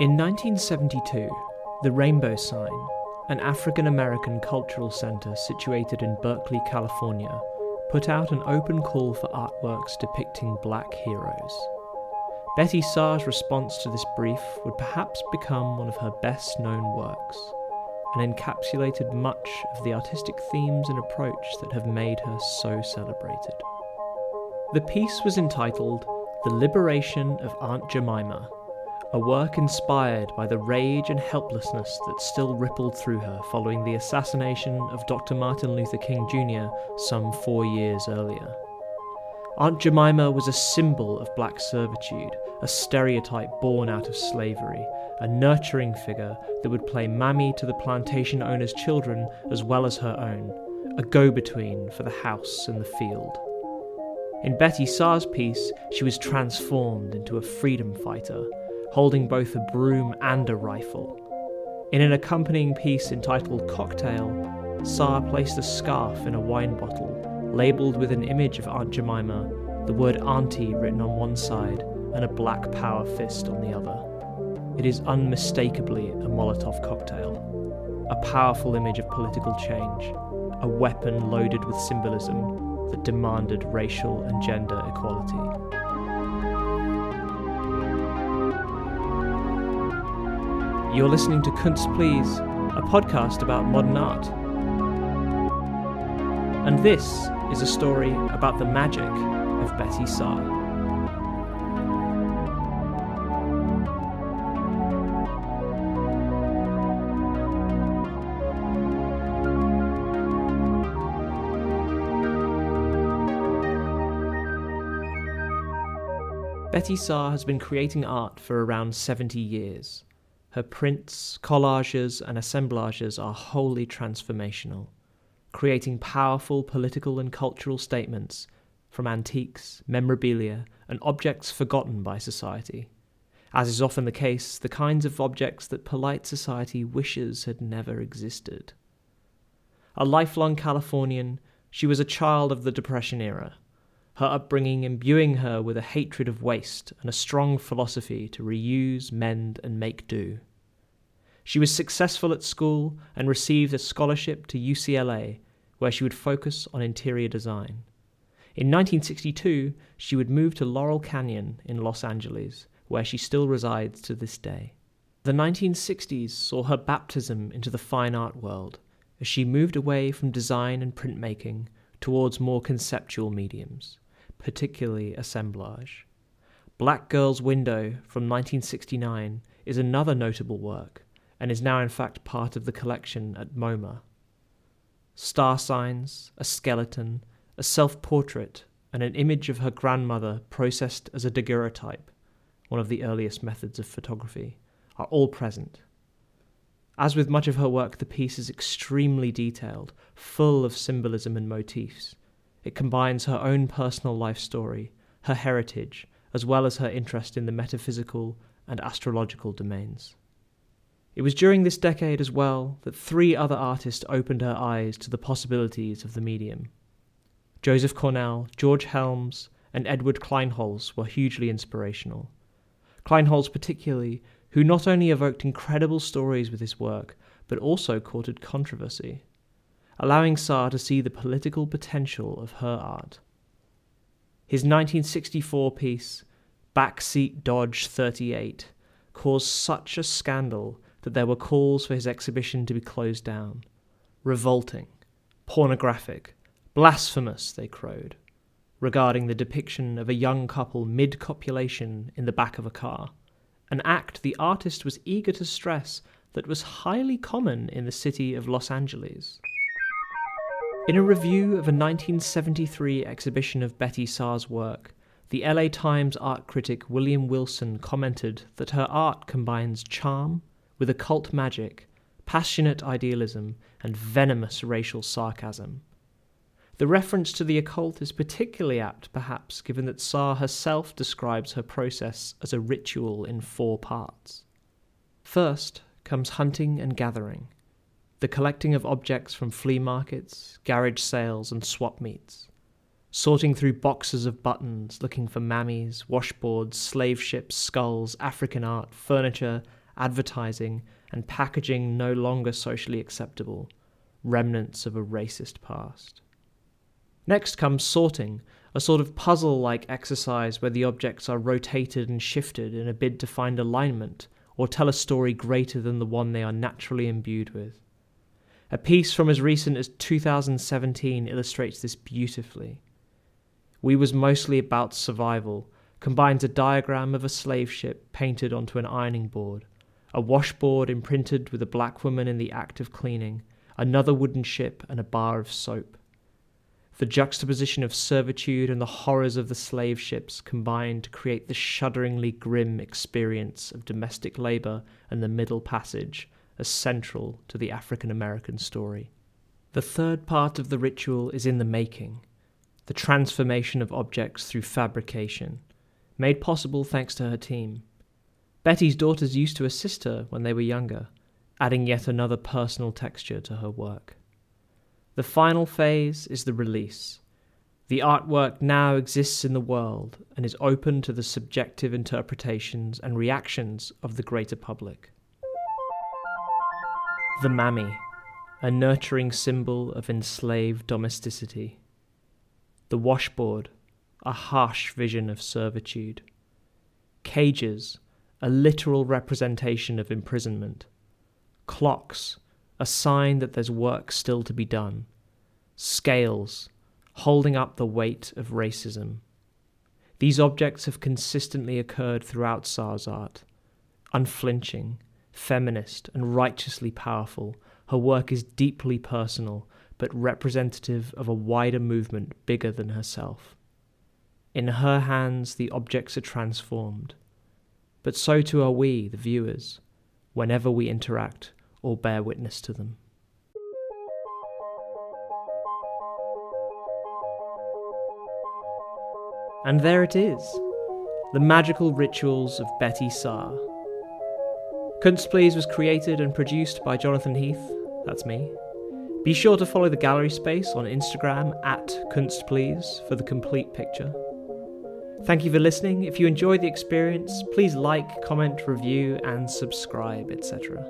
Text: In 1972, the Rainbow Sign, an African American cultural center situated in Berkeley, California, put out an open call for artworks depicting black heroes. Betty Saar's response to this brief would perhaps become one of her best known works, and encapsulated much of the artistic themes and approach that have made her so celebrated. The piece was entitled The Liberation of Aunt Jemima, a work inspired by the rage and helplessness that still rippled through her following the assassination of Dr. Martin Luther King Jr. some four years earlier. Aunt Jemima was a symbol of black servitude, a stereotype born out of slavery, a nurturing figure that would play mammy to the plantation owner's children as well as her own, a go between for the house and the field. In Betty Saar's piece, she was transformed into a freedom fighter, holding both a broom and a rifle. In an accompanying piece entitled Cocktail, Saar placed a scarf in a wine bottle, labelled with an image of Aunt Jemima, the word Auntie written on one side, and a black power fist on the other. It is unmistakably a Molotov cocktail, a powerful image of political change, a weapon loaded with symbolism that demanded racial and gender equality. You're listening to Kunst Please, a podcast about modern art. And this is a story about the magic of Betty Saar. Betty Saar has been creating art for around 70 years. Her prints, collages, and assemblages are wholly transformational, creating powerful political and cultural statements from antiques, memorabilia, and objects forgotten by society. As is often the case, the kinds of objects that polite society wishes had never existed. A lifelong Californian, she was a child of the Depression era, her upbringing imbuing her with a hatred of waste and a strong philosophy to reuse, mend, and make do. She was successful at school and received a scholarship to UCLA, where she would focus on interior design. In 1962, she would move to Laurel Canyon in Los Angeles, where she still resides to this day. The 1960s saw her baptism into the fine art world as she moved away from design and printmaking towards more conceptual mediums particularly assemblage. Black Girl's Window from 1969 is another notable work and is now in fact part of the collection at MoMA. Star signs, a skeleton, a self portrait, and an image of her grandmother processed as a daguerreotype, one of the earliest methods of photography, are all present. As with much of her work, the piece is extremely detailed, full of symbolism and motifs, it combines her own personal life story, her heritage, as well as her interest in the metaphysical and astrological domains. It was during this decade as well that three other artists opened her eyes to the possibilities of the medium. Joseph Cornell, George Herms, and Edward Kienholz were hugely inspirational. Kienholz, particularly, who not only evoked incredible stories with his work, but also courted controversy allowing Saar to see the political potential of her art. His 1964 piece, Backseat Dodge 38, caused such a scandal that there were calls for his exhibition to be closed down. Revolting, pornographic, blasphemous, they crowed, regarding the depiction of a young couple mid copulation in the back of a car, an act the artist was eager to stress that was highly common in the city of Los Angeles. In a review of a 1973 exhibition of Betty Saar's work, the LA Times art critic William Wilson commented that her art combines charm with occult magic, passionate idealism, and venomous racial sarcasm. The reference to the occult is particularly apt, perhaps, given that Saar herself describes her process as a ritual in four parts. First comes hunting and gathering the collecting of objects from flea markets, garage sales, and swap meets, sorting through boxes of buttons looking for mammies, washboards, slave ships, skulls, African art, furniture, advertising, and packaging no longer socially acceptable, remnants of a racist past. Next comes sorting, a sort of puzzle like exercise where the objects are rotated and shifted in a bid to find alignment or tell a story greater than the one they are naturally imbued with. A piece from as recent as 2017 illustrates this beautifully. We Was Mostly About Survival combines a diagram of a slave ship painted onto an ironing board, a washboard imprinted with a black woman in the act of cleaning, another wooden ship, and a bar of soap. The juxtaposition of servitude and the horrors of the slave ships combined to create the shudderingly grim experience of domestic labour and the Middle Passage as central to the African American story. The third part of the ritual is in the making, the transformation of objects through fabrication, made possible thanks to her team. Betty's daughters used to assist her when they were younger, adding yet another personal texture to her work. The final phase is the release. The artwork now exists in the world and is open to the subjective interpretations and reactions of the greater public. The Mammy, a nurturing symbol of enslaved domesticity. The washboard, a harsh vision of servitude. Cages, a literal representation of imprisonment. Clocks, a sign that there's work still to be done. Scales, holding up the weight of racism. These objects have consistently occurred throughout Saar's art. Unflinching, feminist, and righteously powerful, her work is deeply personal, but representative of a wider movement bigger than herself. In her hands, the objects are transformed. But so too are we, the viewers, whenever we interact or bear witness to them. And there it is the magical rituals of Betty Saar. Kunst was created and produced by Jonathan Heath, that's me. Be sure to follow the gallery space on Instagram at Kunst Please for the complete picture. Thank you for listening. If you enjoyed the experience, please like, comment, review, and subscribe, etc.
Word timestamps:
In 0.00 0.16
1972, 0.16 1.28
the 1.82 1.92
Rainbow 1.92 2.34
Sign, 2.34 2.86
an 3.28 3.38
African 3.38 3.86
American 3.86 4.40
cultural 4.40 4.90
center 4.90 5.36
situated 5.36 6.00
in 6.00 6.16
Berkeley, 6.22 6.58
California, 6.66 7.38
put 7.90 8.08
out 8.08 8.32
an 8.32 8.42
open 8.46 8.80
call 8.80 9.12
for 9.12 9.28
artworks 9.28 9.98
depicting 9.98 10.56
black 10.62 10.90
heroes. 11.04 11.60
Betty 12.56 12.80
Saar's 12.80 13.26
response 13.26 13.76
to 13.82 13.90
this 13.90 14.06
brief 14.16 14.40
would 14.64 14.78
perhaps 14.78 15.22
become 15.32 15.76
one 15.76 15.88
of 15.88 15.98
her 15.98 16.12
best 16.22 16.58
known 16.58 16.96
works, 16.96 17.52
and 18.14 18.34
encapsulated 18.34 19.12
much 19.12 19.50
of 19.76 19.84
the 19.84 19.92
artistic 19.92 20.36
themes 20.50 20.88
and 20.88 20.98
approach 20.98 21.46
that 21.60 21.74
have 21.74 21.84
made 21.84 22.18
her 22.20 22.38
so 22.62 22.80
celebrated. 22.80 23.54
The 24.72 24.80
piece 24.80 25.20
was 25.26 25.36
entitled 25.36 26.06
The 26.44 26.54
Liberation 26.54 27.38
of 27.42 27.54
Aunt 27.60 27.82
Jemima, 27.90 28.48
a 29.12 29.18
work 29.18 29.58
inspired 29.58 30.30
by 30.36 30.46
the 30.46 30.58
rage 30.58 31.10
and 31.10 31.18
helplessness 31.18 31.98
that 32.06 32.20
still 32.20 32.54
rippled 32.54 32.96
through 32.96 33.18
her 33.18 33.40
following 33.50 33.82
the 33.82 33.94
assassination 33.94 34.80
of 34.92 35.06
Dr. 35.06 35.34
Martin 35.34 35.74
Luther 35.74 35.98
King 35.98 36.26
Jr. 36.30 36.72
some 37.08 37.32
four 37.44 37.64
years 37.64 38.06
earlier. 38.08 38.54
Aunt 39.58 39.80
Jemima 39.80 40.30
was 40.30 40.46
a 40.46 40.52
symbol 40.52 41.18
of 41.18 41.34
black 41.34 41.58
servitude, 41.58 42.34
a 42.62 42.68
stereotype 42.68 43.50
born 43.60 43.88
out 43.88 44.08
of 44.08 44.16
slavery, 44.16 44.86
a 45.20 45.26
nurturing 45.26 45.92
figure 45.92 46.36
that 46.62 46.70
would 46.70 46.86
play 46.86 47.08
mammy 47.08 47.52
to 47.58 47.66
the 47.66 47.74
plantation 47.74 48.42
owner's 48.42 48.72
children 48.74 49.28
as 49.50 49.64
well 49.64 49.86
as 49.86 49.96
her 49.96 50.16
own, 50.18 50.94
a 50.98 51.02
go 51.02 51.30
between 51.30 51.90
for 51.90 52.04
the 52.04 52.22
house 52.22 52.68
and 52.68 52.80
the 52.80 52.84
field. 52.84 53.36
In 54.44 54.56
Betty 54.56 54.86
Saar's 54.86 55.26
piece, 55.26 55.70
she 55.92 56.04
was 56.04 56.16
transformed 56.16 57.14
into 57.14 57.36
a 57.36 57.42
freedom 57.42 57.94
fighter, 57.94 58.42
holding 58.92 59.28
both 59.28 59.54
a 59.54 59.66
broom 59.72 60.14
and 60.20 60.50
a 60.50 60.56
rifle. 60.56 61.16
In 61.92 62.00
an 62.00 62.12
accompanying 62.12 62.74
piece 62.74 63.12
entitled 63.12 63.68
Cocktail, 63.68 64.80
Saar 64.84 65.20
placed 65.22 65.58
a 65.58 65.62
scarf 65.62 66.26
in 66.26 66.34
a 66.34 66.40
wine 66.40 66.76
bottle, 66.76 67.52
labelled 67.54 67.96
with 67.96 68.12
an 68.12 68.24
image 68.24 68.58
of 68.58 68.66
Aunt 68.68 68.90
Jemima, 68.90 69.84
the 69.86 69.92
word 69.92 70.16
Auntie 70.18 70.74
written 70.74 71.00
on 71.00 71.16
one 71.16 71.36
side, 71.36 71.80
and 72.14 72.24
a 72.24 72.28
black 72.28 72.70
power 72.72 73.04
fist 73.16 73.48
on 73.48 73.60
the 73.60 73.76
other. 73.76 73.96
It 74.78 74.86
is 74.86 75.00
unmistakably 75.00 76.10
a 76.10 76.28
Molotov 76.28 76.82
cocktail, 76.82 78.06
a 78.10 78.26
powerful 78.26 78.74
image 78.74 78.98
of 78.98 79.08
political 79.10 79.54
change, 79.56 80.12
a 80.62 80.68
weapon 80.68 81.30
loaded 81.30 81.64
with 81.64 81.76
symbolism 81.76 82.88
that 82.90 83.04
demanded 83.04 83.64
racial 83.64 84.22
and 84.22 84.42
gender 84.42 84.82
equality. 84.88 85.79
You're 90.92 91.08
listening 91.08 91.40
to 91.42 91.52
Kunst 91.52 91.86
Please, 91.94 92.38
a 92.38 92.82
podcast 92.82 93.42
about 93.42 93.64
modern 93.64 93.96
art. 93.96 94.26
And 96.66 96.82
this 96.84 97.28
is 97.52 97.62
a 97.62 97.66
story 97.66 98.12
about 98.12 98.58
the 98.58 98.64
magic 98.64 99.04
of 99.04 99.78
Betty 99.78 100.04
Saar. 100.04 100.40
Betty 116.72 116.96
Saar 116.96 117.30
has 117.30 117.44
been 117.44 117.60
creating 117.60 118.04
art 118.04 118.40
for 118.40 118.64
around 118.64 118.94
70 118.94 119.38
years. 119.38 120.02
Her 120.50 120.62
prints, 120.64 121.38
collages, 121.42 122.20
and 122.20 122.36
assemblages 122.36 123.18
are 123.18 123.32
wholly 123.32 123.86
transformational, 123.86 124.88
creating 125.52 125.98
powerful 125.98 126.64
political 126.64 127.20
and 127.20 127.32
cultural 127.32 127.78
statements 127.78 128.48
from 128.90 129.06
antiques, 129.06 129.82
memorabilia, 129.86 130.64
and 130.88 130.98
objects 131.02 131.52
forgotten 131.52 132.02
by 132.02 132.18
society. 132.18 132.88
As 133.52 133.68
is 133.68 133.80
often 133.80 134.04
the 134.04 134.12
case, 134.12 134.58
the 134.58 134.68
kinds 134.68 135.04
of 135.04 135.20
objects 135.20 135.68
that 135.68 135.84
polite 135.84 136.26
society 136.26 136.84
wishes 136.84 137.44
had 137.44 137.60
never 137.60 138.00
existed. 138.00 138.72
A 139.96 140.04
lifelong 140.04 140.56
Californian, 140.56 141.38
she 141.70 141.86
was 141.86 142.00
a 142.00 142.04
child 142.04 142.50
of 142.50 142.64
the 142.64 142.72
Depression 142.72 143.20
era, 143.20 143.54
her 144.14 144.26
upbringing 144.26 144.84
imbuing 144.84 145.36
her 145.36 145.62
with 145.62 145.76
a 145.76 145.82
hatred 145.82 146.28
of 146.28 146.42
waste 146.42 146.92
and 147.00 147.08
a 147.08 147.12
strong 147.12 147.56
philosophy 147.58 148.28
to 148.28 148.42
reuse, 148.42 149.10
mend, 149.12 149.60
and 149.64 149.80
make 149.80 150.06
do. 150.08 150.38
She 151.44 151.58
was 151.58 151.74
successful 151.74 152.32
at 152.32 152.42
school 152.42 152.98
and 153.16 153.28
received 153.28 153.72
a 153.74 153.78
scholarship 153.78 154.46
to 154.48 154.58
UCLA, 154.58 155.38
where 155.78 155.90
she 155.90 156.04
would 156.04 156.14
focus 156.14 156.68
on 156.74 156.82
interior 156.82 157.28
design. 157.28 157.82
In 158.54 158.66
1962, 158.66 159.72
she 159.96 160.16
would 160.16 160.28
move 160.28 160.54
to 160.56 160.64
Laurel 160.64 161.00
Canyon 161.00 161.60
in 161.64 161.82
Los 161.82 162.04
Angeles, 162.04 162.66
where 162.88 163.04
she 163.04 163.16
still 163.16 163.48
resides 163.48 164.02
to 164.02 164.14
this 164.14 164.36
day. 164.36 164.74
The 165.22 165.32
1960s 165.32 166.30
saw 166.30 166.64
her 166.64 166.76
baptism 166.76 167.52
into 167.52 167.70
the 167.70 167.78
fine 167.78 168.14
art 168.14 168.36
world 168.36 168.78
as 169.20 169.26
she 169.26 169.44
moved 169.44 169.76
away 169.76 170.12
from 170.12 170.30
design 170.30 170.82
and 170.82 170.94
printmaking 170.94 171.66
towards 172.00 172.40
more 172.40 172.60
conceptual 172.60 173.30
mediums 173.30 173.98
particularly 174.40 175.14
assemblage. 175.14 176.06
Black 176.78 177.08
Girl's 177.08 177.42
Window 177.42 177.90
from 178.08 178.28
1969 178.28 179.42
is 179.66 179.78
another 179.78 180.14
notable 180.14 180.58
work 180.58 181.04
and 181.38 181.50
is 181.50 181.62
now 181.62 181.80
in 181.80 181.88
fact 181.88 182.24
part 182.24 182.56
of 182.56 182.64
the 182.64 182.72
collection 182.72 183.36
at 183.36 183.54
MoMA. 183.54 184.00
Star 185.14 185.58
signs, 185.58 186.32
a 186.38 186.44
skeleton, 186.44 187.22
a 187.58 187.62
self 187.62 188.00
portrait, 188.00 188.64
and 188.92 189.02
an 189.02 189.14
image 189.14 189.48
of 189.48 189.58
her 189.58 189.70
grandmother 189.70 190.40
processed 190.50 191.10
as 191.12 191.24
a 191.24 191.30
daguerreotype, 191.30 192.10
one 192.68 192.80
of 192.80 192.88
the 192.88 193.04
earliest 193.04 193.42
methods 193.42 193.78
of 193.78 193.86
photography, 193.86 194.58
are 194.96 195.06
all 195.06 195.28
present. 195.28 195.82
As 196.98 197.16
with 197.16 197.30
much 197.30 197.48
of 197.48 197.56
her 197.56 197.68
work, 197.68 197.98
the 197.98 198.06
piece 198.06 198.38
is 198.38 198.50
extremely 198.50 199.32
detailed, 199.32 199.92
full 200.14 200.64
of 200.64 200.76
symbolism 200.76 201.36
and 201.36 201.48
motifs, 201.48 202.14
it 202.62 202.74
combines 202.74 203.24
her 203.24 203.38
own 203.38 203.68
personal 203.68 204.16
life 204.16 204.38
story, 204.38 204.92
her 205.22 205.34
heritage, 205.34 206.06
as 206.34 206.44
well 206.44 206.66
as 206.66 206.76
her 206.76 206.90
interest 206.90 207.36
in 207.36 207.46
the 207.46 207.52
metaphysical 207.52 208.36
and 208.66 208.80
astrological 208.80 209.52
domains. 209.52 210.14
It 211.14 211.22
was 211.22 211.34
during 211.34 211.62
this 211.62 211.78
decade 211.78 212.20
as 212.20 212.30
well 212.30 212.78
that 212.82 212.94
three 212.94 213.34
other 213.34 213.56
artists 213.56 214.04
opened 214.08 214.42
her 214.42 214.54
eyes 214.56 214.96
to 214.98 215.10
the 215.10 215.18
possibilities 215.18 216.04
of 216.04 216.14
the 216.14 216.20
medium. 216.20 216.68
Joseph 217.62 217.94
Cornell, 217.94 218.46
George 218.56 218.86
Herms, 218.86 219.48
and 219.72 219.86
Edward 219.86 220.20
Kienholz 220.20 220.96
were 220.96 221.06
hugely 221.06 221.50
inspirational. 221.50 222.30
Kienholz, 223.04 223.50
particularly, 223.52 224.22
who 224.50 224.64
not 224.64 224.86
only 224.86 225.10
evoked 225.10 225.44
incredible 225.44 226.00
stories 226.00 226.50
with 226.50 226.60
his 226.60 226.80
work, 226.80 227.16
but 227.48 227.58
also 227.58 228.00
courted 228.00 228.40
controversy 228.40 229.24
allowing 230.00 230.34
Saar 230.34 230.70
to 230.70 230.78
see 230.78 231.02
the 231.02 231.10
political 231.10 231.66
potential 231.66 232.40
of 232.40 232.52
her 232.52 232.78
art. 232.82 233.20
His 234.46 234.60
1964 234.62 235.72
piece, 235.72 236.24
Backseat 236.74 237.44
Dodge 237.44 237.86
38, 237.86 238.72
caused 239.12 239.46
such 239.46 239.98
a 239.98 240.02
scandal 240.02 240.80
that 241.02 241.12
there 241.12 241.26
were 241.26 241.36
calls 241.36 241.86
for 241.86 241.94
his 241.94 242.06
exhibition 242.06 242.64
to 242.66 242.74
be 242.74 242.80
closed 242.80 243.24
down. 243.24 243.62
Revolting, 244.24 244.86
pornographic, 245.44 246.34
blasphemous, 246.72 247.52
they 247.52 247.68
crowed, 247.68 248.16
regarding 248.80 249.26
the 249.26 249.34
depiction 249.34 249.98
of 249.98 250.08
a 250.08 250.14
young 250.14 250.48
couple 250.48 250.86
mid 250.86 251.18
copulation 251.18 252.10
in 252.16 252.24
the 252.24 252.32
back 252.32 252.58
of 252.58 252.64
a 252.64 252.70
car, 252.70 253.10
an 253.70 253.80
act 253.84 254.22
the 254.22 254.36
artist 254.38 254.84
was 254.84 254.98
eager 255.04 255.32
to 255.32 255.44
stress 255.44 256.02
that 256.32 256.46
was 256.46 256.62
highly 256.62 257.16
common 257.16 257.68
in 257.68 257.84
the 257.84 257.92
city 257.92 258.34
of 258.34 258.48
Los 258.48 258.70
Angeles. 258.70 259.40
In 260.88 260.96
a 260.96 261.02
review 261.02 261.52
of 261.52 261.68
a 261.68 261.76
1973 261.76 263.04
exhibition 263.04 263.62
of 263.62 263.78
Betty 263.78 264.06
Saar's 264.06 264.50
work, 264.50 264.94
the 265.28 265.44
LA 265.46 265.68
Times 265.68 266.16
art 266.16 266.46
critic 266.48 266.90
William 266.90 267.28
Wilson 267.28 267.78
commented 267.78 268.42
that 268.56 268.70
her 268.70 268.88
art 268.90 269.26
combines 269.26 269.84
charm 269.84 270.42
with 270.78 270.90
occult 270.90 271.32
magic, 271.32 271.88
passionate 272.26 272.82
idealism, 272.82 273.56
and 273.82 273.96
venomous 273.96 274.64
racial 274.64 275.02
sarcasm. 275.02 275.82
The 276.80 276.86
reference 276.86 277.32
to 277.32 277.44
the 277.44 277.58
occult 277.58 278.00
is 278.00 278.10
particularly 278.10 278.80
apt, 278.80 279.12
perhaps, 279.12 279.60
given 279.60 279.84
that 279.84 280.00
Saar 280.00 280.36
herself 280.36 280.96
describes 280.96 281.52
her 281.52 281.62
process 281.62 282.36
as 282.40 282.54
a 282.54 282.58
ritual 282.58 283.26
in 283.26 283.42
four 283.42 283.78
parts. 283.78 284.44
First 285.22 285.82
comes 286.04 286.30
hunting 286.30 286.80
and 286.80 286.96
gathering 286.96 287.48
the 288.20 288.28
collecting 288.28 288.74
of 288.74 288.86
objects 288.86 289.34
from 289.34 289.50
flea 289.50 289.78
markets, 289.78 290.58
garage 290.64 291.02
sales, 291.02 291.52
and 291.52 291.62
swap 291.62 292.00
meets, 292.00 292.48
sorting 293.10 293.54
through 293.54 293.74
boxes 293.74 294.24
of 294.24 294.42
buttons 294.42 295.02
looking 295.02 295.28
for 295.28 295.40
mammies, 295.40 296.06
washboards, 296.08 296.76
slave 296.76 297.22
ships, 297.22 297.56
skulls, 297.56 298.16
African 298.20 298.64
art, 298.64 298.94
furniture, 298.94 299.62
advertising, 299.98 300.80
and 301.12 301.26
packaging 301.26 301.98
no 301.98 302.14
longer 302.14 302.52
socially 302.52 303.00
acceptable, 303.00 303.68
remnants 304.24 304.86
of 304.86 304.96
a 304.96 305.04
racist 305.04 305.60
past. 305.60 306.22
Next 307.30 307.54
comes 307.54 307.84
sorting, 307.84 308.42
a 308.74 308.80
sort 308.80 309.00
of 309.00 309.14
puzzle 309.14 309.60
like 309.60 309.86
exercise 309.88 310.60
where 310.60 310.68
the 310.72 310.82
objects 310.82 311.28
are 311.28 311.38
rotated 311.38 312.08
and 312.08 312.20
shifted 312.20 312.74
in 312.74 312.88
a 312.88 312.92
bid 312.92 313.20
to 313.20 313.26
find 313.28 313.60
alignment 313.60 314.26
or 314.56 314.66
tell 314.66 314.88
a 314.88 314.92
story 314.92 315.32
greater 315.32 315.80
than 315.80 316.00
the 316.00 316.06
one 316.06 316.32
they 316.32 316.42
are 316.42 316.50
naturally 316.50 317.06
imbued 317.06 317.50
with. 317.50 317.78
A 318.72 318.78
piece 318.78 319.12
from 319.12 319.28
as 319.28 319.40
recent 319.40 319.76
as 319.76 319.86
2017 319.90 321.28
illustrates 321.28 321.80
this 321.80 321.94
beautifully. 321.94 322.80
We 323.80 323.94
Was 323.94 324.12
Mostly 324.12 324.58
About 324.58 324.92
Survival 324.92 325.70
combines 326.00 326.42
a 326.42 326.48
diagram 326.48 327.14
of 327.14 327.22
a 327.22 327.28
slave 327.28 327.70
ship 327.70 328.10
painted 328.10 328.52
onto 328.52 328.76
an 328.76 328.86
ironing 328.86 329.28
board, 329.28 329.66
a 330.12 330.20
washboard 330.20 330.90
imprinted 330.90 331.50
with 331.50 331.62
a 331.62 331.66
black 331.66 332.02
woman 332.02 332.26
in 332.26 332.38
the 332.38 332.50
act 332.50 332.80
of 332.80 332.90
cleaning, 332.90 333.42
another 333.76 334.12
wooden 334.12 334.42
ship, 334.42 334.82
and 334.88 334.98
a 334.98 335.04
bar 335.04 335.38
of 335.38 335.52
soap. 335.52 335.96
The 336.98 337.06
juxtaposition 337.06 337.82
of 337.82 337.94
servitude 337.94 338.68
and 338.68 338.80
the 338.80 338.86
horrors 338.86 339.36
of 339.36 339.48
the 339.48 339.54
slave 339.54 339.98
ships 339.98 340.40
combined 340.40 341.04
to 341.04 341.10
create 341.10 341.48
the 341.48 341.54
shudderingly 341.54 342.32
grim 342.32 342.78
experience 342.78 343.72
of 343.72 343.86
domestic 343.86 344.38
labour 344.38 344.82
and 345.10 345.22
the 345.22 345.28
Middle 345.28 345.60
Passage 345.60 346.28
as 346.58 346.68
central 346.68 347.40
to 347.48 347.56
the 347.56 347.70
African 347.70 348.10
American 348.10 348.58
story. 348.58 349.10
The 349.72 349.82
third 349.82 350.26
part 350.26 350.58
of 350.58 350.68
the 350.68 350.78
ritual 350.78 351.30
is 351.30 351.46
in 351.46 351.58
the 351.58 351.64
making, 351.64 352.20
the 352.86 352.94
transformation 352.94 353.80
of 353.80 353.92
objects 353.92 354.50
through 354.50 354.62
fabrication, 354.62 355.60
made 356.18 356.40
possible 356.40 356.84
thanks 356.84 357.14
to 357.14 357.30
her 357.30 357.36
team. 357.36 357.82
Betty's 358.62 358.94
daughters 358.94 359.36
used 359.36 359.56
to 359.56 359.64
assist 359.64 360.04
her 360.04 360.26
when 360.28 360.42
they 360.42 360.52
were 360.52 360.60
younger, 360.60 361.08
adding 361.60 361.86
yet 361.86 362.08
another 362.08 362.36
personal 362.36 362.92
texture 362.92 363.40
to 363.40 363.56
her 363.56 363.70
work. 363.70 364.16
The 365.16 365.22
final 365.22 365.66
phase 365.66 366.26
is 366.28 366.44
the 366.44 366.52
release. 366.52 367.20
The 367.88 367.98
artwork 367.98 368.62
now 368.62 368.94
exists 368.94 369.44
in 369.44 369.52
the 369.52 369.60
world 369.60 370.18
and 370.36 370.46
is 370.46 370.56
open 370.60 371.02
to 371.02 371.12
the 371.12 371.24
subjective 371.24 371.92
interpretations 371.92 373.00
and 373.00 373.18
reactions 373.18 373.90
of 374.02 374.16
the 374.16 374.22
greater 374.22 374.54
public. 374.54 375.10
The 377.42 377.48
Mammy, 377.48 377.92
a 378.62 378.70
nurturing 378.70 379.32
symbol 379.32 379.90
of 379.92 380.08
enslaved 380.08 380.86
domesticity. 380.86 381.80
The 382.90 382.98
washboard, 382.98 383.70
a 384.24 384.32
harsh 384.32 384.92
vision 384.92 385.28
of 385.28 385.42
servitude. 385.42 386.22
Cages, 387.24 387.98
a 388.40 388.48
literal 388.48 389.04
representation 389.04 389.98
of 389.98 390.10
imprisonment. 390.10 390.86
Clocks, 391.66 392.38
a 392.80 392.86
sign 392.86 393.40
that 393.40 393.52
there's 393.52 393.70
work 393.70 394.10
still 394.10 394.42
to 394.42 394.54
be 394.54 394.64
done. 394.64 395.04
Scales, 395.76 396.70
holding 397.12 397.54
up 397.54 397.76
the 397.76 397.84
weight 397.86 398.32
of 398.36 398.48
racism. 398.48 399.18
These 400.18 400.40
objects 400.40 400.86
have 400.86 400.98
consistently 400.98 401.78
occurred 401.78 402.24
throughout 402.24 402.66
Saar's 402.66 403.06
art. 403.06 403.44
Unflinching, 404.14 404.98
feminist, 405.30 406.08
and 406.14 406.34
righteously 406.34 406.90
powerful, 406.90 407.54
her 407.88 407.98
work 407.98 408.32
is 408.32 408.42
deeply 408.42 408.98
personal, 408.98 409.68
but 409.98 410.14
representative 410.14 411.12
of 411.18 411.28
a 411.28 411.34
wider 411.34 411.80
movement 411.80 412.32
bigger 412.46 412.72
than 412.72 412.90
herself. 412.90 413.56
In 414.54 414.68
her 414.68 415.00
hands, 415.00 415.56
the 415.56 415.70
objects 415.70 416.16
are 416.16 416.22
transformed. 416.22 417.14
But 418.02 418.16
so 418.16 418.40
too 418.40 418.62
are 418.62 418.70
we, 418.70 419.08
the 419.08 419.18
viewers, 419.18 419.80
whenever 420.32 420.70
we 420.70 420.88
interact 420.88 421.52
or 421.82 421.96
bear 421.96 422.22
witness 422.22 422.60
to 422.62 422.72
them. 422.72 422.96
And 429.64 429.80
there 429.80 430.02
it 430.02 430.16
is 430.16 430.42
the 431.32 431.40
magical 431.40 431.92
rituals 431.92 432.58
of 432.58 432.66
Betty 432.80 433.08
Saar. 433.08 433.52
Kunst 435.02 435.32
was 435.32 435.66
created 435.66 436.20
and 436.20 436.34
produced 436.34 436.82
by 436.84 436.96
Jonathan 436.96 437.34
Heath, 437.34 437.60
that's 438.04 438.26
me. 438.26 438.50
Be 439.24 439.32
sure 439.32 439.56
to 439.56 439.66
follow 439.66 439.88
the 439.88 439.96
gallery 439.96 440.30
space 440.30 440.68
on 440.74 440.86
Instagram 440.86 441.54
at 441.64 441.86
Kunst 442.10 442.46
Please 442.46 443.02
for 443.08 443.14
the 443.14 443.22
complete 443.22 443.72
picture. 443.72 444.12
Thank 445.24 445.44
you 445.44 445.52
for 445.52 445.60
listening. 445.60 446.04
If 446.04 446.18
you 446.18 446.26
enjoyed 446.26 446.62
the 446.62 446.66
experience, 446.66 447.44
please 447.52 447.74
like, 447.74 448.22
comment, 448.22 448.66
review, 448.66 449.20
and 449.22 449.48
subscribe, 449.48 450.30
etc. 450.30 450.82